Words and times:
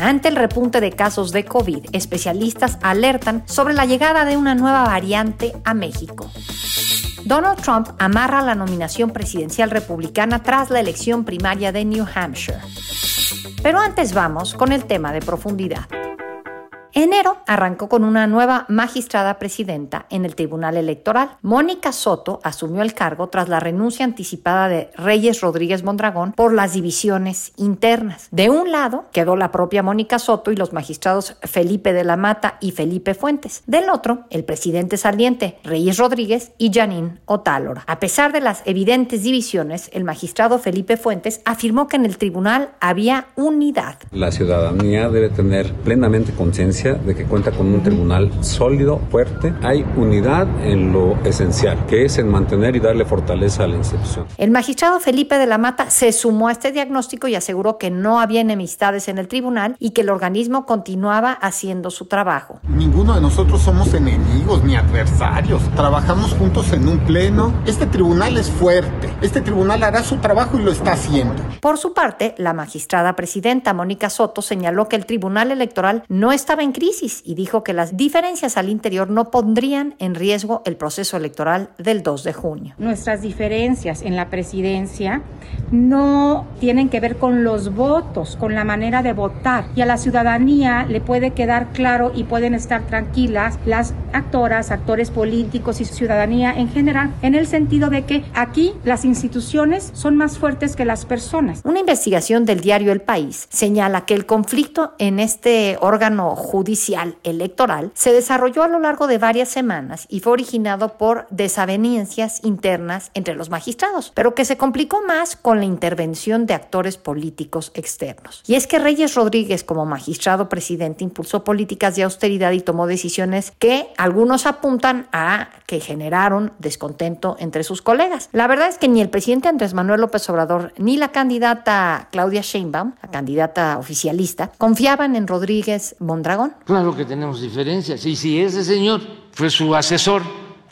Ante 0.00 0.28
el 0.28 0.36
repunte 0.36 0.80
de 0.80 0.92
casos 0.92 1.32
de 1.32 1.44
COVID, 1.44 1.86
especialistas 1.92 2.78
alertan 2.82 3.42
sobre 3.46 3.74
la 3.74 3.86
llegada 3.86 4.24
de 4.24 4.36
una 4.36 4.54
nueva 4.54 4.82
variante 4.84 5.54
a 5.64 5.72
México. 5.72 6.30
Donald 7.24 7.60
Trump 7.60 7.88
amarra 7.98 8.42
la 8.42 8.54
nominación 8.54 9.10
presidencial 9.10 9.70
republicana 9.70 10.42
tras 10.42 10.70
la 10.70 10.80
elección 10.80 11.24
primaria 11.24 11.72
de 11.72 11.84
New 11.84 12.06
Hampshire. 12.14 12.60
Pero 13.62 13.80
antes 13.80 14.12
vamos 14.12 14.54
con 14.54 14.70
el 14.70 14.84
tema 14.84 15.12
de 15.12 15.20
profundidad. 15.20 15.88
Enero 16.98 17.36
arrancó 17.46 17.90
con 17.90 18.04
una 18.04 18.26
nueva 18.26 18.64
magistrada 18.70 19.38
presidenta 19.38 20.06
en 20.08 20.24
el 20.24 20.34
Tribunal 20.34 20.78
Electoral. 20.78 21.36
Mónica 21.42 21.92
Soto 21.92 22.40
asumió 22.42 22.80
el 22.80 22.94
cargo 22.94 23.28
tras 23.28 23.50
la 23.50 23.60
renuncia 23.60 24.06
anticipada 24.06 24.70
de 24.70 24.90
Reyes 24.96 25.42
Rodríguez 25.42 25.82
Mondragón 25.82 26.32
por 26.32 26.54
las 26.54 26.72
divisiones 26.72 27.52
internas. 27.58 28.28
De 28.30 28.48
un 28.48 28.72
lado 28.72 29.04
quedó 29.12 29.36
la 29.36 29.52
propia 29.52 29.82
Mónica 29.82 30.18
Soto 30.18 30.52
y 30.52 30.56
los 30.56 30.72
magistrados 30.72 31.36
Felipe 31.42 31.92
de 31.92 32.02
la 32.02 32.16
Mata 32.16 32.56
y 32.62 32.70
Felipe 32.70 33.12
Fuentes. 33.12 33.62
Del 33.66 33.90
otro, 33.90 34.24
el 34.30 34.44
presidente 34.44 34.96
saliente 34.96 35.58
Reyes 35.64 35.98
Rodríguez 35.98 36.52
y 36.56 36.72
Janine 36.72 37.18
Otálora. 37.26 37.84
A 37.86 38.00
pesar 38.00 38.32
de 38.32 38.40
las 38.40 38.62
evidentes 38.64 39.22
divisiones, 39.22 39.90
el 39.92 40.04
magistrado 40.04 40.58
Felipe 40.58 40.96
Fuentes 40.96 41.42
afirmó 41.44 41.88
que 41.88 41.96
en 41.96 42.06
el 42.06 42.16
tribunal 42.16 42.70
había 42.80 43.26
unidad. 43.36 43.98
La 44.12 44.32
ciudadanía 44.32 45.10
debe 45.10 45.28
tener 45.28 45.74
plenamente 45.74 46.32
conciencia 46.32 46.85
de 46.94 47.14
que 47.14 47.24
cuenta 47.24 47.50
con 47.50 47.66
un 47.66 47.82
tribunal 47.82 48.30
sólido, 48.42 49.00
fuerte. 49.10 49.54
Hay 49.62 49.84
unidad 49.96 50.46
en 50.64 50.92
lo 50.92 51.16
esencial, 51.24 51.86
que 51.86 52.04
es 52.04 52.18
en 52.18 52.28
mantener 52.28 52.76
y 52.76 52.80
darle 52.80 53.04
fortaleza 53.04 53.64
a 53.64 53.66
la 53.66 53.76
institución. 53.76 54.26
El 54.38 54.50
magistrado 54.50 55.00
Felipe 55.00 55.38
de 55.38 55.46
la 55.46 55.58
Mata 55.58 55.90
se 55.90 56.12
sumó 56.12 56.48
a 56.48 56.52
este 56.52 56.72
diagnóstico 56.72 57.28
y 57.28 57.34
aseguró 57.34 57.78
que 57.78 57.90
no 57.90 58.20
había 58.20 58.40
enemistades 58.40 59.08
en 59.08 59.18
el 59.18 59.28
tribunal 59.28 59.76
y 59.78 59.90
que 59.90 60.02
el 60.02 60.10
organismo 60.10 60.66
continuaba 60.66 61.32
haciendo 61.32 61.90
su 61.90 62.06
trabajo. 62.06 62.60
Ninguno 62.68 63.14
de 63.14 63.20
nosotros 63.20 63.62
somos 63.62 63.92
enemigos 63.94 64.62
ni 64.64 64.76
adversarios. 64.76 65.62
Trabajamos 65.74 66.32
juntos 66.34 66.72
en 66.72 66.88
un 66.88 66.98
pleno. 67.00 67.52
Este 67.66 67.86
tribunal 67.86 68.36
es 68.36 68.50
fuerte. 68.50 69.10
Este 69.20 69.40
tribunal 69.40 69.82
hará 69.82 70.02
su 70.02 70.16
trabajo 70.16 70.58
y 70.58 70.62
lo 70.62 70.70
está 70.70 70.92
haciendo. 70.92 71.42
Por 71.60 71.78
su 71.78 71.94
parte, 71.94 72.34
la 72.38 72.52
magistrada 72.52 73.16
presidenta 73.16 73.74
Mónica 73.74 74.10
Soto 74.10 74.42
señaló 74.42 74.88
que 74.88 74.96
el 74.96 75.06
tribunal 75.06 75.50
electoral 75.50 76.04
no 76.08 76.32
estaba 76.32 76.62
en 76.62 76.72
crisis 76.76 77.22
y 77.24 77.34
dijo 77.34 77.64
que 77.64 77.72
las 77.72 77.96
diferencias 77.96 78.58
al 78.58 78.68
interior 78.68 79.08
no 79.08 79.30
pondrían 79.30 79.94
en 79.98 80.14
riesgo 80.14 80.60
el 80.66 80.76
proceso 80.76 81.16
electoral 81.16 81.70
del 81.78 82.02
2 82.02 82.22
de 82.22 82.34
junio. 82.34 82.74
Nuestras 82.76 83.22
diferencias 83.22 84.02
en 84.02 84.14
la 84.14 84.28
presidencia 84.28 85.22
no 85.72 86.46
tienen 86.60 86.90
que 86.90 87.00
ver 87.00 87.16
con 87.16 87.44
los 87.44 87.74
votos, 87.74 88.36
con 88.36 88.54
la 88.54 88.64
manera 88.64 89.02
de 89.02 89.14
votar. 89.14 89.64
Y 89.74 89.80
a 89.80 89.86
la 89.86 89.96
ciudadanía 89.96 90.84
le 90.86 91.00
puede 91.00 91.30
quedar 91.30 91.72
claro 91.72 92.12
y 92.14 92.24
pueden 92.24 92.52
estar 92.52 92.82
tranquilas 92.82 93.58
las 93.64 93.94
actoras, 94.12 94.70
actores 94.70 95.10
políticos 95.10 95.80
y 95.80 95.86
ciudadanía 95.86 96.52
en 96.52 96.68
general, 96.68 97.14
en 97.22 97.34
el 97.34 97.46
sentido 97.46 97.88
de 97.88 98.04
que 98.04 98.22
aquí 98.34 98.74
las 98.84 99.06
instituciones 99.06 99.92
son 99.94 100.14
más 100.16 100.36
fuertes 100.36 100.76
que 100.76 100.84
las 100.84 101.06
personas. 101.06 101.62
Una 101.64 101.80
investigación 101.80 102.44
del 102.44 102.60
diario 102.60 102.92
El 102.92 103.00
País 103.00 103.46
señala 103.50 104.04
que 104.04 104.12
el 104.12 104.26
conflicto 104.26 104.92
en 104.98 105.20
este 105.20 105.78
órgano 105.80 106.36
judicial 106.36 106.65
electoral 107.22 107.92
se 107.94 108.12
desarrolló 108.12 108.62
a 108.62 108.68
lo 108.68 108.78
largo 108.78 109.06
de 109.06 109.18
varias 109.18 109.48
semanas 109.48 110.06
y 110.08 110.20
fue 110.20 110.32
originado 110.32 110.96
por 110.98 111.26
desavenencias 111.30 112.44
internas 112.44 113.10
entre 113.14 113.34
los 113.34 113.50
magistrados, 113.50 114.12
pero 114.14 114.34
que 114.34 114.44
se 114.44 114.56
complicó 114.56 115.02
más 115.02 115.36
con 115.36 115.58
la 115.58 115.64
intervención 115.64 116.46
de 116.46 116.54
actores 116.54 116.96
políticos 116.96 117.70
externos. 117.74 118.42
Y 118.46 118.54
es 118.54 118.66
que 118.66 118.78
Reyes 118.78 119.14
Rodríguez, 119.14 119.64
como 119.64 119.86
magistrado 119.86 120.48
presidente, 120.48 121.04
impulsó 121.04 121.44
políticas 121.44 121.96
de 121.96 122.02
austeridad 122.02 122.52
y 122.52 122.60
tomó 122.60 122.86
decisiones 122.86 123.52
que 123.58 123.88
algunos 123.96 124.46
apuntan 124.46 125.08
a 125.12 125.48
que 125.66 125.80
generaron 125.80 126.52
descontento 126.58 127.36
entre 127.38 127.64
sus 127.64 127.82
colegas. 127.82 128.28
La 128.32 128.46
verdad 128.46 128.68
es 128.68 128.78
que 128.78 128.88
ni 128.88 129.00
el 129.00 129.10
presidente 129.10 129.48
Andrés 129.48 129.74
Manuel 129.74 130.00
López 130.00 130.28
Obrador 130.30 130.72
ni 130.78 130.96
la 130.96 131.12
candidata 131.12 132.08
Claudia 132.10 132.40
Sheinbaum, 132.42 132.94
la 133.02 133.10
candidata 133.10 133.78
oficialista, 133.78 134.52
confiaban 134.58 135.16
en 135.16 135.26
Rodríguez 135.26 135.96
Mondragón. 135.98 136.54
Claro 136.64 136.96
que 136.96 137.04
tenemos 137.04 137.40
diferencias. 137.40 138.04
Y 138.06 138.16
si 138.16 138.40
ese 138.40 138.64
señor 138.64 139.00
fue 139.32 139.50
su 139.50 139.74
asesor, 139.74 140.22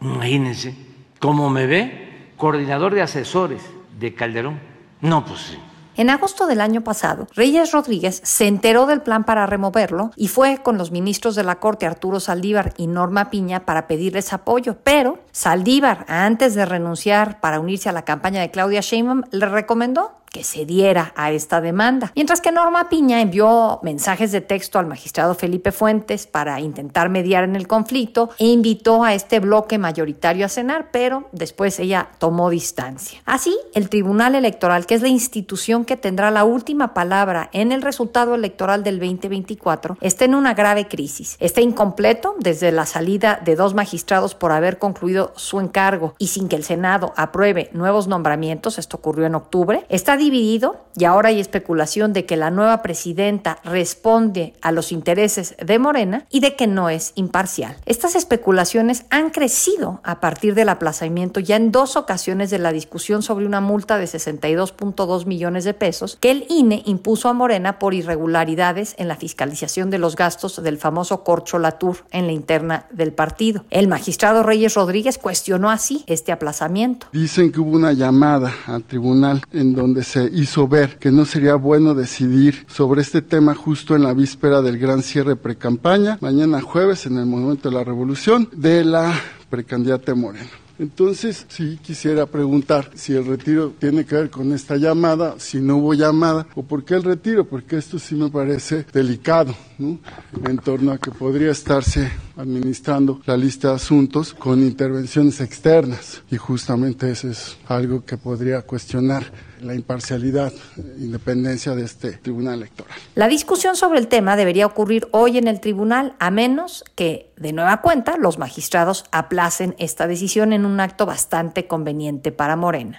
imagínense 0.01 0.75
cómo 1.21 1.51
me 1.51 1.67
ve, 1.67 2.33
coordinador 2.37 2.95
de 2.95 3.03
asesores 3.03 3.63
de 3.99 4.15
Calderón 4.15 4.75
no, 5.05 5.23
pues 5.23 5.41
sí. 5.41 5.59
En 5.97 6.09
agosto 6.09 6.47
del 6.47 6.63
año 6.63 6.83
pasado, 6.83 7.29
Reyes 7.35 7.73
Rodríguez 7.73 8.23
se 8.25 8.49
enteró 8.49 8.87
del 8.87 9.03
plan 9.03 9.25
para 9.25 9.45
removerlo 9.45 10.13
y 10.17 10.29
fue 10.29 10.63
con 10.63 10.79
los 10.79 10.91
ministros 10.91 11.35
de 11.35 11.45
la 11.45 11.61
Corte 11.61 11.85
Arturo 11.85 12.21
Saldívar 12.21 12.73
y 12.79 12.87
Norma 12.87 13.29
Piña 13.29 13.67
para 13.67 13.87
pedirles 13.87 14.33
apoyo, 14.33 14.79
pero 14.83 15.19
Saldívar, 15.35 16.07
antes 16.07 16.55
de 16.55 16.65
renunciar 16.65 17.41
para 17.41 17.59
unirse 17.59 17.89
a 17.89 17.93
la 17.93 18.05
campaña 18.05 18.41
de 18.41 18.53
Claudia 18.53 18.83
Sheinbaum, 18.83 19.23
le 19.33 19.47
recomendó 19.47 20.13
que 20.35 20.43
se 20.43 20.67
diera 20.67 21.13
a 21.15 21.31
esta 21.31 21.61
demanda. 21.61 22.11
Mientras 22.17 22.41
que 22.41 22.51
Norma 22.51 22.89
Piña 22.89 23.21
envió 23.21 23.79
mensajes 23.85 24.33
de 24.33 24.41
texto 24.41 24.81
al 24.81 24.87
magistrado 24.87 25.37
Felipe 25.37 25.71
Fuentes 25.71 26.27
para 26.27 26.59
intentar 26.59 27.09
mediar 27.09 27.45
en 27.45 27.55
el 27.55 27.69
conflicto 27.69 28.31
e 28.39 28.47
invitó 28.47 29.05
a 29.05 29.15
este 29.15 29.39
bloque 29.39 29.79
mayoritario 29.79 30.45
a 30.45 30.49
cenar, 30.49 30.89
pero 30.91 31.29
después 31.31 31.79
ella 31.79 32.09
tomó 32.19 32.51
distancia. 32.51 33.21
Así, 33.27 33.57
el 33.75 33.89
Tribunal 33.89 34.35
Electoral, 34.35 34.87
que 34.87 34.97
es 34.97 35.03
la 35.03 35.09
institución 35.09 35.85
que 35.85 35.97
tendrá 35.97 36.33
la 36.33 36.43
última 36.43 36.95
palabra 36.95 37.49
en 37.53 37.71
el 37.71 37.81
resultado 37.81 38.35
electoral 38.35 38.83
del 38.83 38.99
2024, 38.99 39.99
está 40.01 40.25
en 40.25 40.35
una 40.35 40.53
grave 40.55 40.89
crisis. 40.89 41.37
Está 41.39 41.61
incompleto 41.61 42.35
desde 42.41 42.73
la 42.73 42.87
salida 42.87 43.41
de 43.45 43.55
dos 43.55 43.75
magistrados 43.75 44.35
por 44.35 44.51
haber 44.51 44.81
concluido 44.81 45.24
su 45.37 45.61
encargo 45.61 46.15
y 46.19 46.29
sin 46.29 46.49
que 46.49 46.57
el 46.57 46.65
Senado 46.65 47.13
apruebe 47.17 47.71
nuevos 47.73 48.09
nombramientos, 48.09 48.79
esto 48.79 48.97
ocurrió 48.97 49.27
en 49.27 49.35
octubre, 49.35 49.87
está 49.89 50.17
dividido 50.17 50.85
y 50.97 51.05
ahora 51.05 51.31
hay 51.31 51.41
especulación 51.41 52.13
de 52.13 52.27
que 52.27 52.37
la 52.37 52.51
nueva 52.51 52.83
presidenta 52.83 53.59
responde 53.65 54.55
a 54.61 54.73
los 54.73 54.93
intereses 54.93 55.57
de 55.59 55.79
Morena 55.79 56.27
y 56.31 56.41
de 56.41 56.55
que 56.57 56.67
no 56.67 56.89
es 56.89 57.13
imparcial. 57.15 57.77
Estas 57.87 58.15
especulaciones 58.15 59.07
han 59.11 59.31
crecido 59.31 60.01
a 60.05 60.21
partir 60.21 60.55
del 60.55 60.69
aplazamiento 60.69 61.41
ya 61.41 61.57
en 61.57 61.73
dos 61.73 61.97
ocasiones 61.97 62.51
de 62.51 62.59
la 62.59 62.73
discusión 62.73 63.23
sobre 63.23 63.47
una 63.47 63.61
multa 63.61 63.99
de 63.99 64.05
62.2 64.05 65.27
millones 65.27 65.65
de 65.65 65.75
pesos 65.75 66.19
que 66.21 66.31
el 66.31 66.47
INE 66.49 66.83
impuso 66.87 67.29
a 67.29 67.33
Morena 67.33 67.79
por 67.79 67.95
irregularidades 67.95 68.95
en 68.99 69.09
la 69.09 69.17
fiscalización 69.17 69.91
de 69.91 69.99
los 69.99 70.17
gastos 70.17 70.63
del 70.63 70.79
famoso 70.79 71.25
Corcho 71.25 71.59
Latour 71.59 72.05
en 72.11 72.27
la 72.27 72.33
interna 72.33 72.87
del 72.91 73.13
partido. 73.13 73.65
El 73.71 73.89
magistrado 73.89 74.43
Reyes 74.43 74.75
Rodríguez 74.75 75.14
cuestionó 75.19 75.71
así 75.71 76.05
este 76.07 76.33
aplazamiento. 76.33 77.07
Dicen 77.13 77.53
que 77.53 77.61
hubo 77.61 77.71
una 77.71 77.93
llamada 77.93 78.53
al 78.67 78.85
tribunal 78.85 79.43
en 79.53 79.75
donde 79.75 80.05
se 80.05 80.25
hizo 80.33 80.69
ver 80.69 80.99
que 80.99 81.11
no 81.11 81.25
sería 81.25 81.55
bueno 81.55 81.95
decidir 81.95 82.67
sobre 82.69 83.03
este 83.03 83.23
tema 83.23 83.55
justo 83.55 83.95
en 83.97 84.03
la 84.03 84.13
víspera 84.13 84.63
del 84.63 84.79
gran 84.79 85.03
cierre 85.03 85.37
precampaña, 85.37 86.19
mañana 86.21 86.61
jueves 86.61 87.07
en 87.07 87.19
el 87.19 87.27
Monumento 87.27 87.69
de 87.69 87.77
la 87.77 87.85
Revolución, 87.85 88.49
de 88.53 88.85
la 88.85 89.13
precandidata 89.51 90.15
Moreno. 90.15 90.64
Entonces, 90.79 91.47
sí 91.49 91.79
quisiera 91.81 92.27
preguntar 92.27 92.91
si 92.95 93.15
el 93.15 93.25
retiro 93.25 93.73
tiene 93.79 94.05
que 94.05 94.17
ver 94.17 94.31
con 94.31 94.53
esta 94.53 94.77
llamada, 94.77 95.37
si 95.39 95.61
no 95.61 95.77
hubo 95.77 95.95
llamada, 95.95 96.47
o 96.57 96.65
por 96.65 96.85
qué 96.85 96.95
el 96.95 97.05
retiro, 97.05 97.45
porque 97.45 97.77
esto 97.77 97.99
sí 97.99 98.17
me 98.17 98.29
parece 98.29 98.85
delicado, 98.93 99.55
¿no? 99.79 99.99
En 100.45 100.59
torno 100.59 100.93
a 100.93 100.99
que 100.99 101.13
podría 101.13 101.53
estarse 101.53 102.11
administrando 102.37 103.21
la 103.27 103.37
lista 103.37 103.69
de 103.69 103.75
asuntos 103.75 104.35
con 104.35 104.61
intervenciones 104.61 105.41
externas, 105.41 106.23
y 106.31 106.37
justamente 106.37 107.11
eso 107.11 107.29
es 107.29 107.57
algo 107.67 108.05
que 108.05 108.17
podría 108.17 108.63
cuestionar 108.63 109.54
la 109.61 109.75
imparcialidad, 109.75 110.53
independencia 110.99 111.75
de 111.75 111.85
este 111.85 112.13
tribunal 112.13 112.55
electoral. 112.55 112.97
La 113.15 113.29
discusión 113.29 113.77
sobre 113.77 113.99
el 113.99 114.09
tema 114.09 114.37
debería 114.37 114.67
ocurrir 114.67 115.09
hoy 115.11 115.39
en 115.39 115.49
el 115.49 115.61
tribunal, 115.61 116.15
a 116.19 116.31
menos 116.31 116.85
que, 116.95 117.33
de 117.37 117.53
nueva 117.53 117.81
cuenta, 117.81 118.17
los 118.17 118.39
magistrados 118.39 119.05
aplacen 119.13 119.75
esta 119.79 120.07
decisión 120.07 120.53
en 120.53 120.65
un 120.67 120.81
acto 120.81 121.07
bastante 121.07 121.67
conveniente 121.67 122.33
para 122.33 122.57
Morena. 122.57 122.99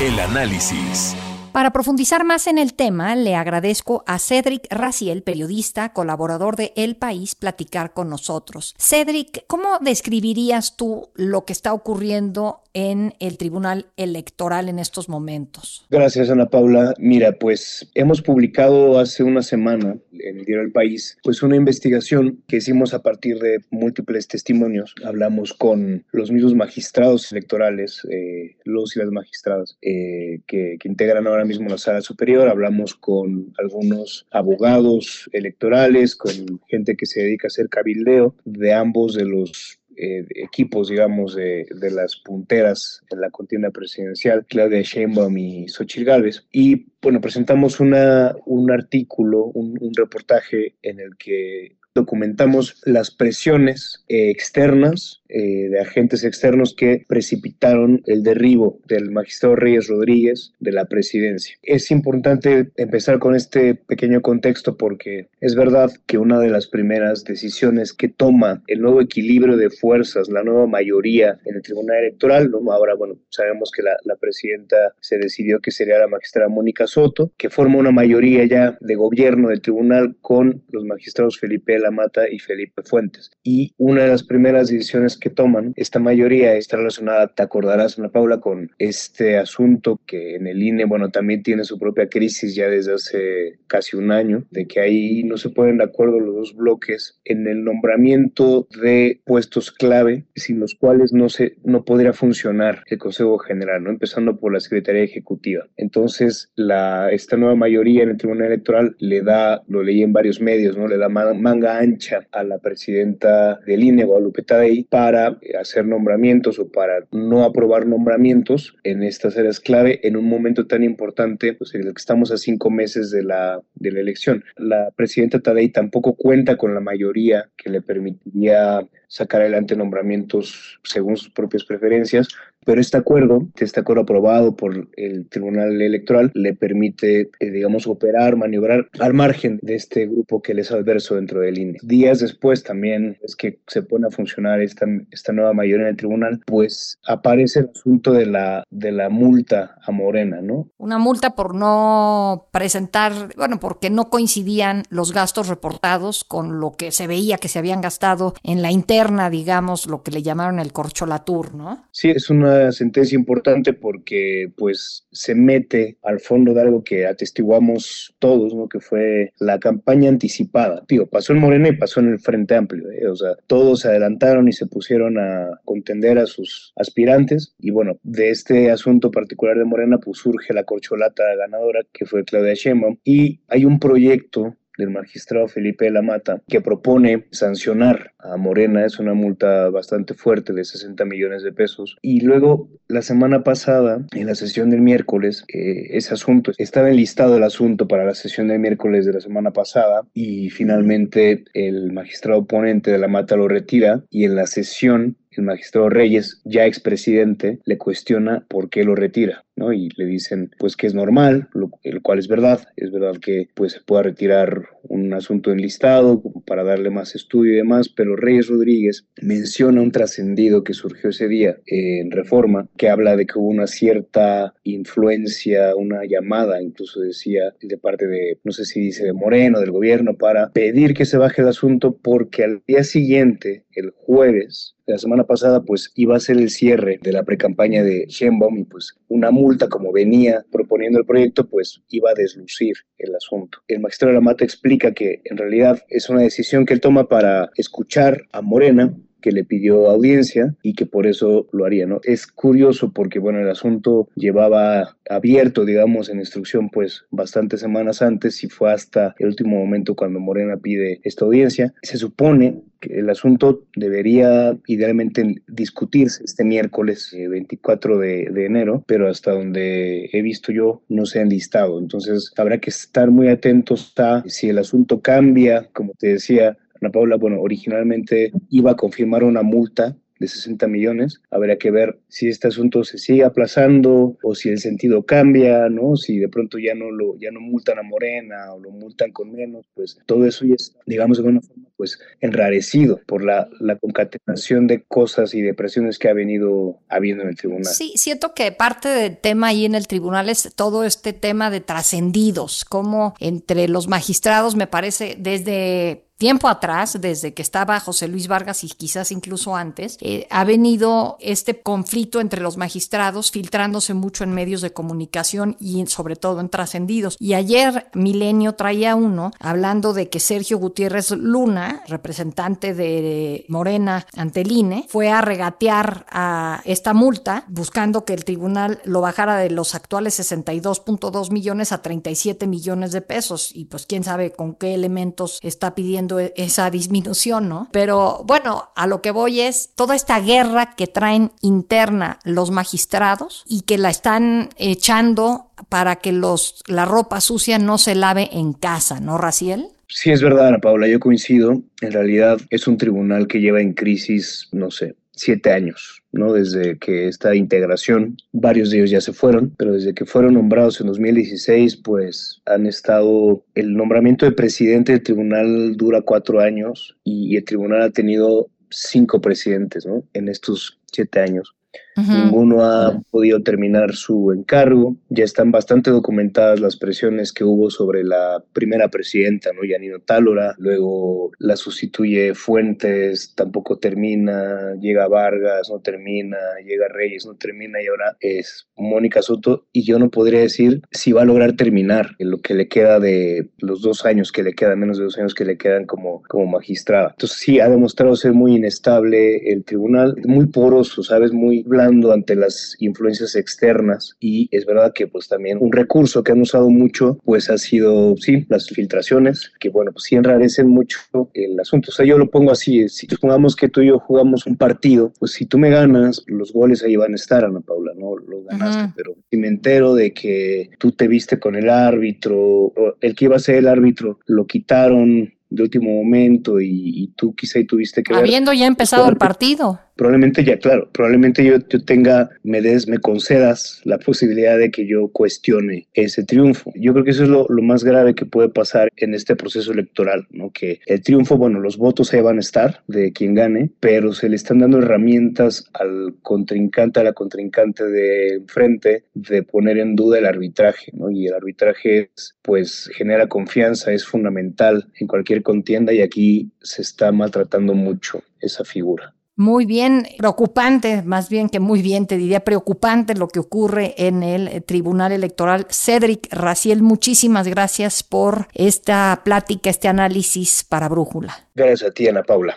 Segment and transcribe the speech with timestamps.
[0.00, 1.16] El análisis.
[1.54, 6.96] Para profundizar más en el tema, le agradezco a Cedric Raciel, periodista, colaborador de El
[6.96, 8.74] País, platicar con nosotros.
[8.76, 15.86] Cedric, ¿cómo describirías tú lo que está ocurriendo en el Tribunal Electoral en estos momentos?
[15.90, 16.92] Gracias, Ana Paula.
[16.98, 22.42] Mira, pues hemos publicado hace una semana en el diario El País, pues una investigación
[22.48, 24.96] que hicimos a partir de múltiples testimonios.
[25.04, 31.28] Hablamos con los mismos magistrados electorales, eh, los y las magistradas eh, que, que integran
[31.28, 32.48] ahora mismo la sala superior.
[32.48, 39.14] Hablamos con algunos abogados electorales, con gente que se dedica a hacer cabildeo de ambos
[39.14, 45.38] de los eh, equipos, digamos, de, de, las punteras en la contienda presidencial, Claudia Sheinbaum
[45.38, 46.46] y Xochitl Gálvez.
[46.50, 54.30] Y, bueno, presentamos una, un artículo, un reportaje en el que documentamos las presiones eh,
[54.30, 60.86] externas eh, de agentes externos que precipitaron el derribo del magistrado Reyes Rodríguez de la
[60.86, 61.56] presidencia.
[61.62, 67.24] Es importante empezar con este pequeño contexto porque es verdad que una de las primeras
[67.24, 72.50] decisiones que toma el nuevo equilibrio de fuerzas, la nueva mayoría en el Tribunal Electoral,
[72.70, 77.32] ahora bueno, sabemos que la, la presidenta se decidió que sería la magistrada Mónica Soto,
[77.36, 82.38] que forma una mayoría ya de gobierno del tribunal con los magistrados Felipe Mata y
[82.38, 83.30] Felipe Fuentes.
[83.42, 88.10] Y una de las primeras decisiones que toman, esta mayoría está relacionada, te acordarás, Ana
[88.10, 92.68] Paula, con este asunto que en el INE, bueno, también tiene su propia crisis ya
[92.68, 96.56] desde hace casi un año, de que ahí no se ponen de acuerdo los dos
[96.56, 102.82] bloques en el nombramiento de puestos clave, sin los cuales no, se, no podría funcionar
[102.86, 103.90] el Consejo General, ¿no?
[103.90, 105.66] empezando por la Secretaría Ejecutiva.
[105.76, 110.40] Entonces, la, esta nueva mayoría en el Tribunal Electoral le da, lo leí en varios
[110.40, 110.88] medios, ¿no?
[110.88, 116.70] le da manga ancha a la presidenta del INE, Guadalupe Tadei, para hacer nombramientos o
[116.70, 121.82] para no aprobar nombramientos en estas áreas clave en un momento tan importante, pues en
[121.82, 124.44] el que estamos a cinco meses de la, de la elección.
[124.56, 131.16] La presidenta Tadei tampoco cuenta con la mayoría que le permitiría sacar adelante nombramientos según
[131.16, 132.26] sus propias preferencias,
[132.64, 138.36] pero este acuerdo, este acuerdo aprobado por el Tribunal Electoral, le permite, eh, digamos, operar,
[138.36, 141.78] maniobrar al margen de este grupo que les es adverso dentro del INE.
[141.82, 145.96] Días después también es que se pone a funcionar esta, esta nueva mayoría en el
[145.96, 150.70] tribunal, pues aparece el asunto de la, de la multa a Morena, ¿no?
[150.78, 156.92] Una multa por no presentar, bueno, porque no coincidían los gastos reportados con lo que
[156.92, 160.72] se veía que se habían gastado en la interna, digamos, lo que le llamaron el
[160.72, 161.86] corcholatur, ¿no?
[161.90, 168.14] Sí, es una sentencia importante porque pues se mete al fondo de algo que atestiguamos
[168.18, 168.68] todos, ¿no?
[168.68, 170.84] que fue la campaña anticipada.
[170.88, 173.06] Digo, pasó en Morena y pasó en el Frente Amplio, ¿eh?
[173.06, 177.98] o sea, todos se adelantaron y se pusieron a contender a sus aspirantes y bueno,
[178.02, 182.98] de este asunto particular de Morena pues surge la corcholata ganadora que fue Claudia Sheinbaum
[183.04, 188.84] y hay un proyecto del magistrado Felipe de la Mata, que propone sancionar a Morena,
[188.84, 191.96] es una multa bastante fuerte de 60 millones de pesos.
[192.02, 197.36] Y luego, la semana pasada, en la sesión del miércoles, eh, ese asunto, estaba enlistado
[197.36, 202.46] el asunto para la sesión del miércoles de la semana pasada y finalmente el magistrado
[202.46, 207.60] ponente de la Mata lo retira y en la sesión el magistrado Reyes, ya expresidente,
[207.64, 209.44] le cuestiona por qué lo retira.
[209.56, 209.72] ¿no?
[209.72, 213.48] Y le dicen pues que es normal, lo, el cual es verdad, es verdad que
[213.54, 218.48] pues se pueda retirar un asunto enlistado para darle más estudio y demás, pero Reyes
[218.48, 223.48] Rodríguez menciona un trascendido que surgió ese día en Reforma, que habla de que hubo
[223.48, 229.12] una cierta influencia, una llamada, incluso decía, de parte de, no sé si dice de
[229.12, 233.90] Moreno, del gobierno, para pedir que se baje el asunto porque al día siguiente, el
[233.90, 238.58] jueves, la semana pasada, pues iba a ser el cierre de la precampaña de Sheinbaum
[238.58, 243.58] y pues una multa como venía proponiendo el proyecto, pues iba a deslucir el asunto.
[243.68, 247.08] El magistrado de la Mata explica que en realidad es una decisión que él toma
[247.08, 251.98] para escuchar a Morena que le pidió audiencia y que por eso lo haría, ¿no?
[252.04, 258.44] Es curioso porque, bueno, el asunto llevaba abierto, digamos, en instrucción, pues bastantes semanas antes
[258.44, 261.72] y fue hasta el último momento cuando Morena pide esta audiencia.
[261.80, 268.84] Se supone que el asunto debería idealmente discutirse este miércoles 24 eh, de, de enero,
[268.86, 271.78] pero hasta donde he visto yo no se han listado.
[271.78, 276.58] Entonces habrá que estar muy atentos a si el asunto cambia, como te decía,
[276.90, 281.20] Paula, bueno, originalmente iba a confirmar una multa de 60 millones.
[281.30, 285.96] Habría que ver si este asunto se sigue aplazando o si el sentido cambia, ¿no?
[285.96, 289.32] Si de pronto ya no lo ya no multan a Morena o lo multan con
[289.32, 293.76] menos, pues todo eso ya está, digamos, de alguna forma, pues enrarecido por la, la
[293.76, 297.64] concatenación de cosas y de presiones que ha venido habiendo en el tribunal.
[297.64, 301.60] Sí, siento que parte del tema ahí en el tribunal es todo este tema de
[301.60, 308.28] trascendidos, como entre los magistrados me parece desde tiempo atrás, desde que estaba José Luis
[308.28, 314.24] Vargas y quizás incluso antes, eh, ha venido este conflicto entre los magistrados filtrándose mucho
[314.24, 317.16] en medios de comunicación y sobre todo en trascendidos.
[317.18, 324.42] Y ayer Milenio traía uno hablando de que Sergio Gutiérrez Luna, representante de Morena ante
[324.42, 329.50] el INE, fue a regatear a esta multa buscando que el tribunal lo bajara de
[329.50, 333.50] los actuales 62.2 millones a 37 millones de pesos.
[333.54, 337.68] Y pues quién sabe con qué elementos está pidiendo e-, esa disminución, ¿no?
[337.72, 343.44] Pero bueno, a lo que voy es toda esta guerra que traen interna los magistrados
[343.46, 348.52] y que la están echando para que los, la ropa sucia no se lave en
[348.52, 349.68] casa, ¿no, Raciel?
[349.88, 351.62] Sí, es verdad, Ana Paula, yo coincido.
[351.80, 356.32] En realidad es un tribunal que lleva en crisis, no sé, siete años, ¿no?
[356.32, 360.80] Desde que esta integración, varios de ellos ya se fueron, pero desde que fueron nombrados
[360.80, 367.36] en 2016, pues han estado, el nombramiento de presidente del tribunal dura cuatro años y
[367.36, 370.04] el tribunal ha tenido cinco presidentes, ¿no?
[370.12, 371.54] En estos siete años.
[371.96, 374.96] Ninguno ha podido terminar su encargo.
[375.10, 379.64] Ya están bastante documentadas las presiones que hubo sobre la primera presidenta, ¿no?
[379.64, 380.54] Yanino Tálora.
[380.58, 384.74] Luego la sustituye Fuentes, tampoco termina.
[384.80, 386.36] Llega Vargas, no termina.
[386.66, 387.80] Llega Reyes, no termina.
[387.80, 389.66] Y ahora es Mónica Soto.
[389.72, 392.98] Y yo no podría decir si va a lograr terminar en lo que le queda
[392.98, 396.22] de los dos años que le quedan, menos de dos años que le quedan como,
[396.28, 397.10] como magistrada.
[397.12, 401.32] Entonces sí, ha demostrado ser muy inestable el tribunal, muy poroso, ¿sabes?
[401.32, 406.32] Muy blanco ante las influencias externas y es verdad que pues también un recurso que
[406.32, 410.98] han usado mucho pues ha sido sí las filtraciones que bueno pues sí enrarecen mucho
[411.34, 411.90] el asunto.
[411.90, 415.12] O sea yo lo pongo así si supongamos que tú y yo jugamos un partido
[415.18, 418.44] pues si tú me ganas los goles ahí van a estar Ana Paula no los
[418.46, 423.24] ganaste pero si me entero de que tú te viste con el árbitro el que
[423.26, 428.02] iba a ser el árbitro lo quitaron de último momento y, tú quizá y tuviste
[428.02, 432.88] que Habiendo ya empezado el partido probablemente ya, claro, probablemente yo, yo tenga, me des,
[432.88, 436.72] me concedas la posibilidad de que yo cuestione ese triunfo.
[436.74, 439.72] Yo creo que eso es lo, lo, más grave que puede pasar en este proceso
[439.72, 440.50] electoral, ¿no?
[440.50, 444.28] Que el triunfo, bueno, los votos ahí van a estar de quien gane, pero se
[444.28, 450.18] le están dando herramientas al contrincante, a la contrincante de enfrente de poner en duda
[450.18, 451.10] el arbitraje, ¿no?
[451.10, 452.10] Y el arbitraje,
[452.42, 458.64] pues, genera confianza, es fundamental en cualquier contienda y aquí se está maltratando mucho esa
[458.64, 459.14] figura.
[459.36, 464.22] Muy bien, preocupante, más bien que muy bien, te diría preocupante lo que ocurre en
[464.22, 465.66] el eh, Tribunal Electoral.
[465.70, 471.48] Cedric Raciel, muchísimas gracias por esta plática, este análisis para Brújula.
[471.54, 472.56] Gracias a ti, Ana Paula.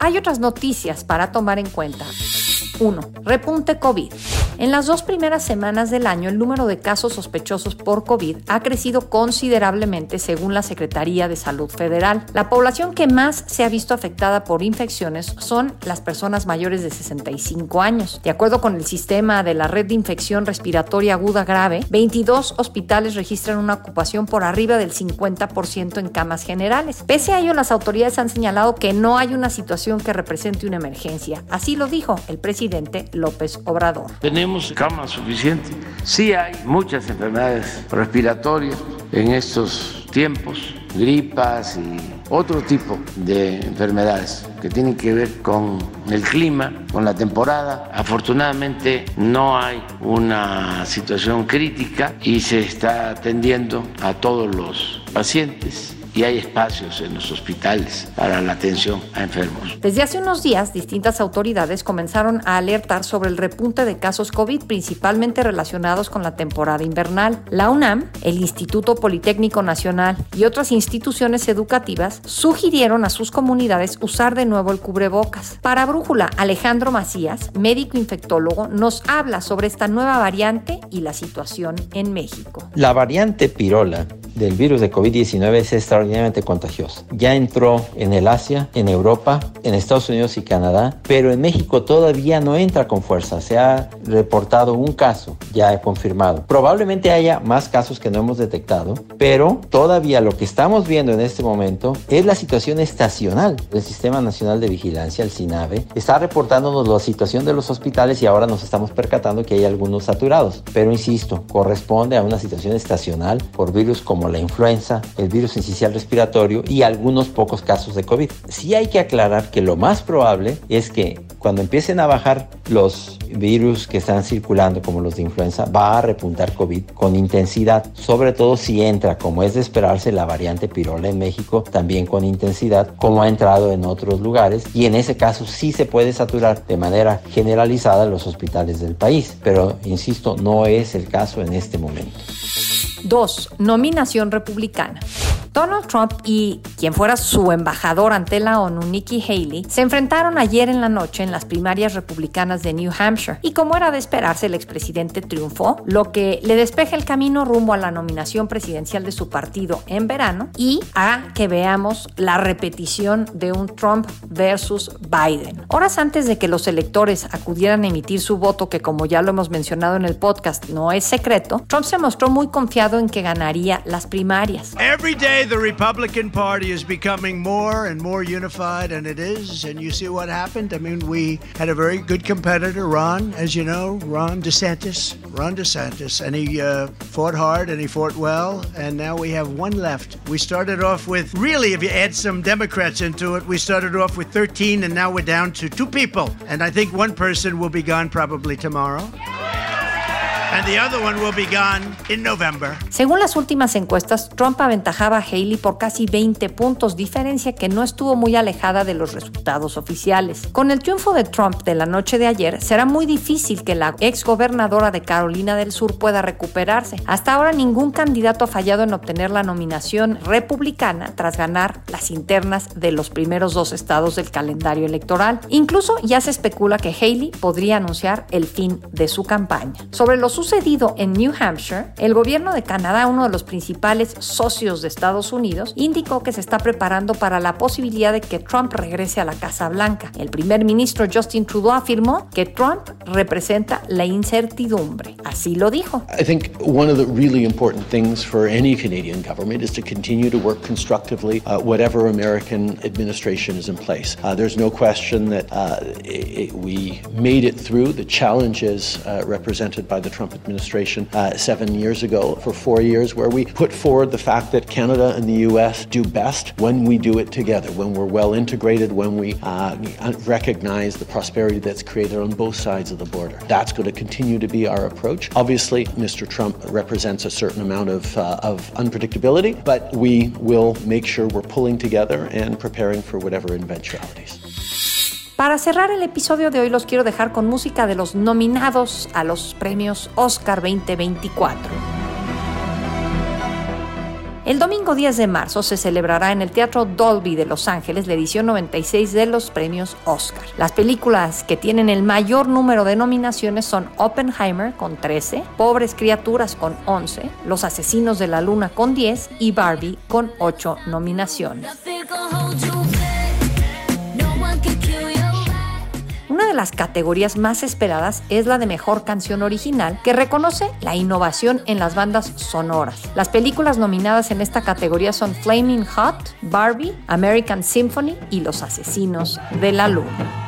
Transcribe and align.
Hay 0.00 0.16
otras 0.16 0.38
noticias 0.38 1.02
para 1.02 1.32
tomar 1.32 1.58
en 1.58 1.68
cuenta. 1.68 2.04
1. 2.78 3.00
Repunte 3.24 3.78
COVID. 3.78 4.12
En 4.60 4.72
las 4.72 4.86
dos 4.86 5.04
primeras 5.04 5.44
semanas 5.44 5.88
del 5.88 6.04
año, 6.04 6.28
el 6.28 6.36
número 6.36 6.66
de 6.66 6.80
casos 6.80 7.12
sospechosos 7.12 7.76
por 7.76 8.02
COVID 8.02 8.38
ha 8.48 8.60
crecido 8.60 9.08
considerablemente 9.08 10.18
según 10.18 10.52
la 10.52 10.62
Secretaría 10.62 11.28
de 11.28 11.36
Salud 11.36 11.70
Federal. 11.70 12.26
La 12.34 12.48
población 12.48 12.92
que 12.92 13.06
más 13.06 13.44
se 13.46 13.62
ha 13.62 13.68
visto 13.68 13.94
afectada 13.94 14.42
por 14.42 14.64
infecciones 14.64 15.36
son 15.38 15.74
las 15.86 16.00
personas 16.00 16.46
mayores 16.46 16.82
de 16.82 16.90
65 16.90 17.80
años. 17.80 18.20
De 18.24 18.30
acuerdo 18.30 18.60
con 18.60 18.74
el 18.74 18.84
sistema 18.84 19.44
de 19.44 19.54
la 19.54 19.68
Red 19.68 19.86
de 19.86 19.94
Infección 19.94 20.44
Respiratoria 20.44 21.14
Aguda 21.14 21.44
Grave, 21.44 21.84
22 21.90 22.56
hospitales 22.58 23.14
registran 23.14 23.58
una 23.58 23.74
ocupación 23.74 24.26
por 24.26 24.42
arriba 24.42 24.76
del 24.76 24.90
50% 24.90 25.98
en 25.98 26.08
camas 26.08 26.42
generales. 26.42 27.04
Pese 27.06 27.32
a 27.32 27.38
ello, 27.38 27.54
las 27.54 27.70
autoridades 27.70 28.18
han 28.18 28.28
señalado 28.28 28.74
que 28.74 28.92
no 28.92 29.18
hay 29.18 29.34
una 29.34 29.50
situación 29.50 30.00
que 30.00 30.12
represente 30.12 30.66
una 30.66 30.78
emergencia. 30.78 31.44
Así 31.48 31.76
lo 31.76 31.86
dijo 31.86 32.16
el 32.26 32.38
presidente 32.38 33.04
López 33.12 33.60
Obrador. 33.64 34.06
Camas 34.74 35.10
suficientes. 35.10 35.76
Sí 36.04 36.32
hay 36.32 36.52
muchas 36.64 37.08
enfermedades 37.10 37.84
respiratorias 37.90 38.78
en 39.12 39.32
estos 39.32 40.06
tiempos, 40.10 40.74
gripas 40.94 41.76
y 41.76 41.96
otro 42.30 42.62
tipo 42.62 42.98
de 43.16 43.60
enfermedades 43.60 44.46
que 44.60 44.68
tienen 44.68 44.96
que 44.96 45.12
ver 45.12 45.42
con 45.42 45.78
el 46.10 46.22
clima, 46.22 46.72
con 46.92 47.04
la 47.04 47.14
temporada. 47.14 47.90
Afortunadamente 47.92 49.04
no 49.16 49.58
hay 49.58 49.82
una 50.00 50.84
situación 50.86 51.44
crítica 51.44 52.14
y 52.22 52.40
se 52.40 52.60
está 52.60 53.10
atendiendo 53.10 53.82
a 54.02 54.14
todos 54.14 54.54
los 54.54 55.02
pacientes 55.12 55.97
y 56.18 56.24
hay 56.24 56.38
espacios 56.38 57.00
en 57.00 57.14
los 57.14 57.30
hospitales 57.30 58.08
para 58.16 58.40
la 58.40 58.54
atención 58.54 59.00
a 59.14 59.22
enfermos. 59.22 59.78
Desde 59.80 60.02
hace 60.02 60.18
unos 60.18 60.42
días, 60.42 60.72
distintas 60.72 61.20
autoridades 61.20 61.84
comenzaron 61.84 62.40
a 62.44 62.56
alertar 62.56 63.04
sobre 63.04 63.28
el 63.28 63.36
repunte 63.36 63.84
de 63.84 64.00
casos 64.00 64.32
COVID, 64.32 64.64
principalmente 64.64 65.44
relacionados 65.44 66.10
con 66.10 66.24
la 66.24 66.34
temporada 66.34 66.82
invernal. 66.82 67.38
La 67.50 67.70
UNAM, 67.70 68.10
el 68.22 68.38
Instituto 68.38 68.96
Politécnico 68.96 69.62
Nacional 69.62 70.16
y 70.36 70.42
otras 70.42 70.72
instituciones 70.72 71.46
educativas 71.46 72.20
sugirieron 72.24 73.04
a 73.04 73.10
sus 73.10 73.30
comunidades 73.30 73.96
usar 74.00 74.34
de 74.34 74.44
nuevo 74.44 74.72
el 74.72 74.80
cubrebocas. 74.80 75.58
Para 75.62 75.86
Brújula, 75.86 76.30
Alejandro 76.36 76.90
Macías, 76.90 77.54
médico 77.54 77.96
infectólogo, 77.96 78.66
nos 78.66 79.04
habla 79.08 79.40
sobre 79.40 79.68
esta 79.68 79.86
nueva 79.86 80.18
variante 80.18 80.80
y 80.90 81.02
la 81.02 81.12
situación 81.12 81.76
en 81.92 82.12
México. 82.12 82.68
La 82.74 82.92
variante 82.92 83.48
pirola 83.48 84.04
del 84.38 84.54
virus 84.54 84.80
de 84.80 84.90
COVID-19 84.90 85.54
es 85.54 85.72
extraordinariamente 85.72 86.42
contagiosa. 86.42 87.02
Ya 87.12 87.34
entró 87.34 87.84
en 87.96 88.12
el 88.12 88.28
Asia, 88.28 88.68
en 88.74 88.88
Europa, 88.88 89.40
en 89.62 89.74
Estados 89.74 90.08
Unidos 90.08 90.36
y 90.36 90.42
Canadá, 90.42 90.98
pero 91.06 91.32
en 91.32 91.40
México 91.40 91.82
todavía 91.82 92.40
no 92.40 92.56
entra 92.56 92.88
con 92.88 93.02
fuerza. 93.02 93.40
Se 93.40 93.58
ha 93.58 93.90
reportado 94.04 94.74
un 94.74 94.92
caso 94.92 95.36
ya 95.52 95.80
confirmado. 95.80 96.44
Probablemente 96.46 97.10
haya 97.10 97.40
más 97.40 97.68
casos 97.68 98.00
que 98.00 98.10
no 98.10 98.20
hemos 98.20 98.38
detectado, 98.38 98.94
pero 99.18 99.60
todavía 99.70 100.20
lo 100.20 100.36
que 100.36 100.44
estamos 100.44 100.86
viendo 100.86 101.12
en 101.12 101.20
este 101.20 101.42
momento 101.42 101.94
es 102.08 102.24
la 102.24 102.34
situación 102.34 102.78
estacional. 102.80 103.56
El 103.72 103.82
Sistema 103.82 104.20
Nacional 104.20 104.60
de 104.60 104.68
Vigilancia, 104.68 105.24
el 105.24 105.30
SINAVE, 105.30 105.84
está 105.94 106.18
reportándonos 106.18 106.86
la 106.86 107.00
situación 107.00 107.44
de 107.44 107.52
los 107.52 107.70
hospitales 107.70 108.22
y 108.22 108.26
ahora 108.26 108.46
nos 108.46 108.62
estamos 108.62 108.90
percatando 108.90 109.44
que 109.44 109.54
hay 109.54 109.64
algunos 109.64 110.04
saturados. 110.04 110.62
Pero 110.72 110.92
insisto, 110.92 111.44
corresponde 111.50 112.16
a 112.16 112.22
una 112.22 112.38
situación 112.38 112.74
estacional 112.74 113.38
por 113.52 113.72
virus 113.72 114.00
como 114.02 114.27
la 114.28 114.38
influenza, 114.38 115.02
el 115.16 115.28
virus 115.28 115.56
incisional 115.56 115.94
respiratorio 115.94 116.64
y 116.66 116.82
algunos 116.82 117.28
pocos 117.28 117.62
casos 117.62 117.94
de 117.94 118.04
COVID. 118.04 118.30
Sí 118.48 118.74
hay 118.74 118.88
que 118.88 118.98
aclarar 118.98 119.50
que 119.50 119.62
lo 119.62 119.76
más 119.76 120.02
probable 120.02 120.58
es 120.68 120.90
que 120.90 121.20
cuando 121.38 121.62
empiecen 121.62 122.00
a 122.00 122.06
bajar 122.06 122.48
los 122.68 123.18
virus 123.30 123.86
que 123.86 123.98
están 123.98 124.24
circulando 124.24 124.82
como 124.82 125.00
los 125.00 125.16
de 125.16 125.22
influenza, 125.22 125.66
va 125.66 125.98
a 125.98 126.02
repuntar 126.02 126.52
COVID 126.54 126.82
con 126.94 127.14
intensidad, 127.14 127.86
sobre 127.94 128.32
todo 128.32 128.56
si 128.56 128.82
entra, 128.82 129.18
como 129.18 129.42
es 129.42 129.54
de 129.54 129.60
esperarse, 129.60 130.12
la 130.12 130.24
variante 130.24 130.68
pirola 130.68 131.08
en 131.08 131.18
México, 131.18 131.62
también 131.62 132.06
con 132.06 132.24
intensidad, 132.24 132.94
como 132.96 133.22
ha 133.22 133.28
entrado 133.28 133.72
en 133.72 133.84
otros 133.84 134.20
lugares, 134.20 134.64
y 134.74 134.86
en 134.86 134.94
ese 134.94 135.16
caso 135.16 135.46
sí 135.46 135.72
se 135.72 135.86
puede 135.86 136.12
saturar 136.12 136.66
de 136.66 136.76
manera 136.76 137.20
generalizada 137.30 138.06
los 138.06 138.26
hospitales 138.26 138.80
del 138.80 138.94
país, 138.94 139.36
pero 139.42 139.78
insisto, 139.84 140.36
no 140.36 140.66
es 140.66 140.94
el 140.94 141.08
caso 141.08 141.42
en 141.42 141.52
este 141.52 141.78
momento. 141.78 142.18
2. 143.04 143.50
Nominación 143.58 144.30
republicana. 144.30 145.00
Donald 145.52 145.86
Trump 145.86 146.12
y 146.24 146.60
quien 146.76 146.92
fuera 146.92 147.16
su 147.16 147.52
embajador 147.52 148.12
ante 148.12 148.40
la 148.40 148.60
ONU, 148.60 148.82
Nikki 148.82 149.22
Haley, 149.26 149.66
se 149.68 149.80
enfrentaron 149.80 150.38
ayer 150.38 150.68
en 150.68 150.80
la 150.80 150.88
noche 150.88 151.22
en 151.22 151.30
las 151.30 151.44
primarias 151.44 151.94
republicanas 151.94 152.62
de 152.62 152.72
New 152.72 152.92
Hampshire. 152.96 153.38
Y 153.42 153.52
como 153.52 153.76
era 153.76 153.90
de 153.90 153.98
esperarse, 153.98 154.46
el 154.46 154.54
expresidente 154.54 155.20
triunfó, 155.20 155.82
lo 155.86 156.12
que 156.12 156.40
le 156.42 156.56
despeja 156.56 156.96
el 156.96 157.04
camino 157.04 157.44
rumbo 157.44 157.72
a 157.72 157.76
la 157.76 157.90
nominación 157.90 158.48
presidencial 158.48 159.04
de 159.04 159.12
su 159.12 159.28
partido 159.28 159.82
en 159.86 160.06
verano 160.06 160.48
y 160.56 160.80
a 160.94 161.32
que 161.34 161.48
veamos 161.48 162.08
la 162.16 162.38
repetición 162.38 163.28
de 163.34 163.52
un 163.52 163.66
Trump 163.66 164.06
versus 164.28 164.90
Biden. 165.00 165.64
Horas 165.68 165.98
antes 165.98 166.26
de 166.26 166.38
que 166.38 166.48
los 166.48 166.66
electores 166.68 167.26
acudieran 167.32 167.84
a 167.84 167.88
emitir 167.88 168.20
su 168.20 168.38
voto, 168.38 168.68
que 168.68 168.80
como 168.80 169.06
ya 169.06 169.22
lo 169.22 169.30
hemos 169.30 169.50
mencionado 169.50 169.96
en 169.96 170.04
el 170.04 170.16
podcast, 170.16 170.68
no 170.68 170.92
es 170.92 171.04
secreto, 171.04 171.62
Trump 171.66 171.84
se 171.84 171.98
mostró 171.98 172.28
muy 172.28 172.48
confiado 172.48 172.98
en 172.98 173.08
que 173.08 173.22
ganaría 173.22 173.82
las 173.84 174.06
primarias. 174.06 174.74
The 175.48 175.58
Republican 175.58 176.30
Party 176.30 176.70
is 176.70 176.84
becoming 176.84 177.38
more 177.38 177.86
and 177.86 178.00
more 178.02 178.22
unified, 178.22 178.92
and 178.92 179.06
it 179.06 179.18
is. 179.18 179.64
And 179.64 179.80
you 179.80 179.90
see 179.90 180.08
what 180.08 180.28
happened. 180.28 180.74
I 180.74 180.78
mean, 180.78 180.98
we 181.00 181.40
had 181.56 181.70
a 181.70 181.74
very 181.74 181.98
good 181.98 182.22
competitor, 182.22 182.86
Ron, 182.86 183.32
as 183.34 183.56
you 183.56 183.64
know, 183.64 183.94
Ron 184.04 184.42
DeSantis. 184.42 185.16
Ron 185.38 185.56
DeSantis, 185.56 186.24
and 186.24 186.36
he 186.36 186.60
uh, 186.60 186.88
fought 186.98 187.34
hard 187.34 187.70
and 187.70 187.80
he 187.80 187.86
fought 187.86 188.14
well, 188.16 188.64
and 188.76 188.96
now 188.96 189.16
we 189.16 189.30
have 189.30 189.52
one 189.52 189.72
left. 189.72 190.18
We 190.28 190.36
started 190.36 190.82
off 190.82 191.08
with 191.08 191.32
really, 191.34 191.72
if 191.72 191.82
you 191.82 191.88
add 191.88 192.14
some 192.14 192.42
Democrats 192.42 193.00
into 193.00 193.36
it, 193.36 193.46
we 193.46 193.56
started 193.56 193.96
off 193.96 194.16
with 194.18 194.30
13, 194.32 194.84
and 194.84 194.94
now 194.94 195.10
we're 195.10 195.24
down 195.24 195.52
to 195.54 195.70
two 195.70 195.86
people. 195.86 196.34
And 196.46 196.62
I 196.62 196.70
think 196.70 196.92
one 196.92 197.14
person 197.14 197.58
will 197.58 197.70
be 197.70 197.82
gone 197.82 198.10
probably 198.10 198.56
tomorrow. 198.56 199.10
And 200.50 200.66
the 200.66 200.78
other 200.78 200.98
one 201.02 201.20
will 201.20 201.34
be 201.34 201.44
gone 201.44 201.94
in 202.08 202.22
November. 202.22 202.76
Según 202.88 203.20
las 203.20 203.36
últimas 203.36 203.76
encuestas, 203.76 204.30
Trump 204.30 204.58
aventajaba 204.60 205.18
a 205.18 205.20
Haley 205.20 205.58
por 205.58 205.76
casi 205.76 206.06
20 206.06 206.48
puntos, 206.48 206.96
diferencia 206.96 207.54
que 207.54 207.68
no 207.68 207.82
estuvo 207.82 208.16
muy 208.16 208.34
alejada 208.34 208.84
de 208.84 208.94
los 208.94 209.12
resultados 209.12 209.76
oficiales. 209.76 210.48
Con 210.50 210.70
el 210.70 210.78
triunfo 210.78 211.12
de 211.12 211.24
Trump 211.24 211.64
de 211.64 211.74
la 211.74 211.84
noche 211.84 212.18
de 212.18 212.26
ayer, 212.26 212.62
será 212.62 212.86
muy 212.86 213.04
difícil 213.04 213.62
que 213.62 213.74
la 213.74 213.94
ex 214.00 214.24
gobernadora 214.24 214.90
de 214.90 215.02
Carolina 215.02 215.54
del 215.54 215.70
Sur 215.70 215.98
pueda 215.98 216.22
recuperarse. 216.22 216.96
Hasta 217.06 217.34
ahora 217.34 217.52
ningún 217.52 217.90
candidato 217.90 218.44
ha 218.44 218.48
fallado 218.48 218.84
en 218.84 218.94
obtener 218.94 219.30
la 219.30 219.42
nominación 219.42 220.18
republicana 220.24 221.12
tras 221.14 221.36
ganar 221.36 221.82
las 221.88 222.10
internas 222.10 222.70
de 222.74 222.92
los 222.92 223.10
primeros 223.10 223.52
dos 223.52 223.72
estados 223.72 224.16
del 224.16 224.30
calendario 224.30 224.86
electoral. 224.86 225.40
Incluso 225.50 225.96
ya 226.02 226.22
se 226.22 226.30
especula 226.30 226.78
que 226.78 226.96
Haley 226.98 227.32
podría 227.38 227.76
anunciar 227.76 228.26
el 228.30 228.46
fin 228.46 228.80
de 228.92 229.08
su 229.08 229.24
campaña. 229.24 229.74
Sobre 229.90 230.16
los 230.16 230.37
sucedido 230.38 230.94
en 230.98 231.14
New 231.14 231.32
Hampshire, 231.36 231.86
el 231.98 232.14
gobierno 232.14 232.54
de 232.54 232.62
Canadá, 232.62 233.08
uno 233.08 233.24
de 233.24 233.28
los 233.28 233.42
principales 233.42 234.14
socios 234.20 234.82
de 234.82 234.86
Estados 234.86 235.32
Unidos, 235.32 235.72
indicó 235.74 236.22
que 236.22 236.30
se 236.30 236.38
está 236.38 236.58
preparando 236.58 237.14
para 237.14 237.40
la 237.40 237.58
posibilidad 237.58 238.12
de 238.12 238.20
que 238.20 238.38
Trump 238.38 238.72
regrese 238.72 239.20
a 239.20 239.24
la 239.24 239.32
Casa 239.32 239.68
Blanca. 239.68 240.12
El 240.16 240.30
primer 240.30 240.64
ministro 240.64 241.06
Justin 241.12 241.44
Trudeau 241.44 241.72
afirmó 241.72 242.30
que 242.32 242.46
Trump 242.46 242.88
representa 243.04 243.82
la 243.88 244.04
incertidumbre. 244.04 245.16
Así 245.24 245.56
lo 245.56 245.72
dijo. 245.72 246.04
I 246.16 246.22
think 246.22 246.52
one 246.60 246.88
of 246.88 246.98
the 246.98 247.06
really 247.06 247.44
important 247.44 247.84
things 247.90 248.24
for 248.24 248.46
any 248.46 248.76
Canadian 248.76 249.22
government 249.22 249.60
is 249.60 249.72
to 249.72 249.82
continue 249.82 250.30
to 250.30 250.38
work 250.38 250.62
constructively 250.64 251.42
uh, 251.46 251.58
whatever 251.58 252.06
American 252.06 252.78
administration 252.84 253.56
is 253.56 253.68
in 253.68 253.76
place. 253.76 254.16
Uh, 254.22 254.36
there's 254.36 254.56
no 254.56 254.70
question 254.70 255.30
that 255.30 255.46
uh, 255.50 255.80
it, 256.04 256.52
we 256.52 257.02
made 257.14 257.42
it 257.42 257.56
through 257.56 257.92
the 257.92 258.04
challenges 258.04 259.04
uh, 259.04 259.24
represented 259.26 259.88
by 259.88 259.98
the 259.98 260.08
Trump 260.08 260.27
administration 260.34 261.08
uh, 261.12 261.36
seven 261.36 261.74
years 261.74 262.02
ago 262.02 262.36
for 262.36 262.52
four 262.52 262.80
years, 262.80 263.14
where 263.14 263.28
we 263.28 263.44
put 263.44 263.72
forward 263.72 264.10
the 264.10 264.18
fact 264.18 264.52
that 264.52 264.68
Canada 264.68 265.14
and 265.16 265.28
the 265.28 265.40
U.S. 265.48 265.86
do 265.86 266.02
best 266.02 266.58
when 266.58 266.84
we 266.84 266.98
do 266.98 267.18
it 267.18 267.30
together, 267.32 267.70
when 267.72 267.92
we're 267.92 268.04
well 268.04 268.34
integrated, 268.34 268.92
when 268.92 269.16
we 269.16 269.34
uh, 269.42 269.76
recognize 270.26 270.96
the 270.96 271.04
prosperity 271.04 271.58
that's 271.58 271.82
created 271.82 272.18
on 272.18 272.30
both 272.30 272.56
sides 272.56 272.90
of 272.90 272.98
the 272.98 273.04
border. 273.04 273.38
That's 273.48 273.72
going 273.72 273.86
to 273.86 273.92
continue 273.92 274.38
to 274.38 274.48
be 274.48 274.66
our 274.66 274.86
approach. 274.86 275.30
Obviously, 275.36 275.84
Mr. 275.86 276.28
Trump 276.28 276.56
represents 276.68 277.24
a 277.24 277.30
certain 277.30 277.62
amount 277.62 277.90
of, 277.90 278.16
uh, 278.16 278.40
of 278.42 278.70
unpredictability, 278.74 279.64
but 279.64 279.94
we 279.94 280.28
will 280.38 280.76
make 280.86 281.06
sure 281.06 281.26
we're 281.28 281.42
pulling 281.42 281.78
together 281.78 282.28
and 282.32 282.58
preparing 282.58 283.02
for 283.02 283.18
whatever 283.18 283.54
eventualities. 283.54 284.57
Para 285.38 285.56
cerrar 285.58 285.92
el 285.92 286.02
episodio 286.02 286.50
de 286.50 286.58
hoy 286.58 286.68
los 286.68 286.84
quiero 286.84 287.04
dejar 287.04 287.30
con 287.30 287.46
música 287.46 287.86
de 287.86 287.94
los 287.94 288.16
nominados 288.16 289.08
a 289.14 289.22
los 289.22 289.54
premios 289.56 290.10
Oscar 290.16 290.60
2024. 290.60 291.62
El 294.44 294.58
domingo 294.58 294.96
10 294.96 295.16
de 295.16 295.28
marzo 295.28 295.62
se 295.62 295.76
celebrará 295.76 296.32
en 296.32 296.42
el 296.42 296.50
Teatro 296.50 296.86
Dolby 296.86 297.36
de 297.36 297.46
Los 297.46 297.68
Ángeles 297.68 298.08
la 298.08 298.14
edición 298.14 298.46
96 298.46 299.12
de 299.12 299.26
los 299.26 299.52
premios 299.52 299.96
Oscar. 300.06 300.42
Las 300.56 300.72
películas 300.72 301.44
que 301.44 301.56
tienen 301.56 301.88
el 301.88 302.02
mayor 302.02 302.48
número 302.48 302.82
de 302.82 302.96
nominaciones 302.96 303.64
son 303.64 303.88
Oppenheimer 303.96 304.72
con 304.72 304.96
13, 304.96 305.44
Pobres 305.56 305.94
Criaturas 305.94 306.56
con 306.56 306.74
11, 306.86 307.30
Los 307.46 307.62
Asesinos 307.62 308.18
de 308.18 308.26
la 308.26 308.40
Luna 308.40 308.70
con 308.70 308.96
10 308.96 309.30
y 309.38 309.52
Barbie 309.52 309.98
con 310.08 310.32
8 310.40 310.78
nominaciones. 310.88 311.68
Las 316.58 316.72
categorías 316.72 317.36
más 317.36 317.62
esperadas 317.62 318.24
es 318.30 318.46
la 318.46 318.58
de 318.58 318.66
mejor 318.66 319.04
canción 319.04 319.42
original, 319.42 320.00
que 320.02 320.12
reconoce 320.12 320.68
la 320.80 320.96
innovación 320.96 321.62
en 321.66 321.78
las 321.78 321.94
bandas 321.94 322.32
sonoras. 322.34 323.00
Las 323.14 323.28
películas 323.28 323.78
nominadas 323.78 324.32
en 324.32 324.40
esta 324.40 324.62
categoría 324.62 325.12
son 325.12 325.36
Flaming 325.36 325.84
Hot, 325.84 326.34
Barbie, 326.42 326.96
American 327.06 327.62
Symphony 327.62 328.16
y 328.30 328.40
Los 328.40 328.62
Asesinos 328.62 329.40
de 329.60 329.70
la 329.70 329.86
Luna. 329.86 330.47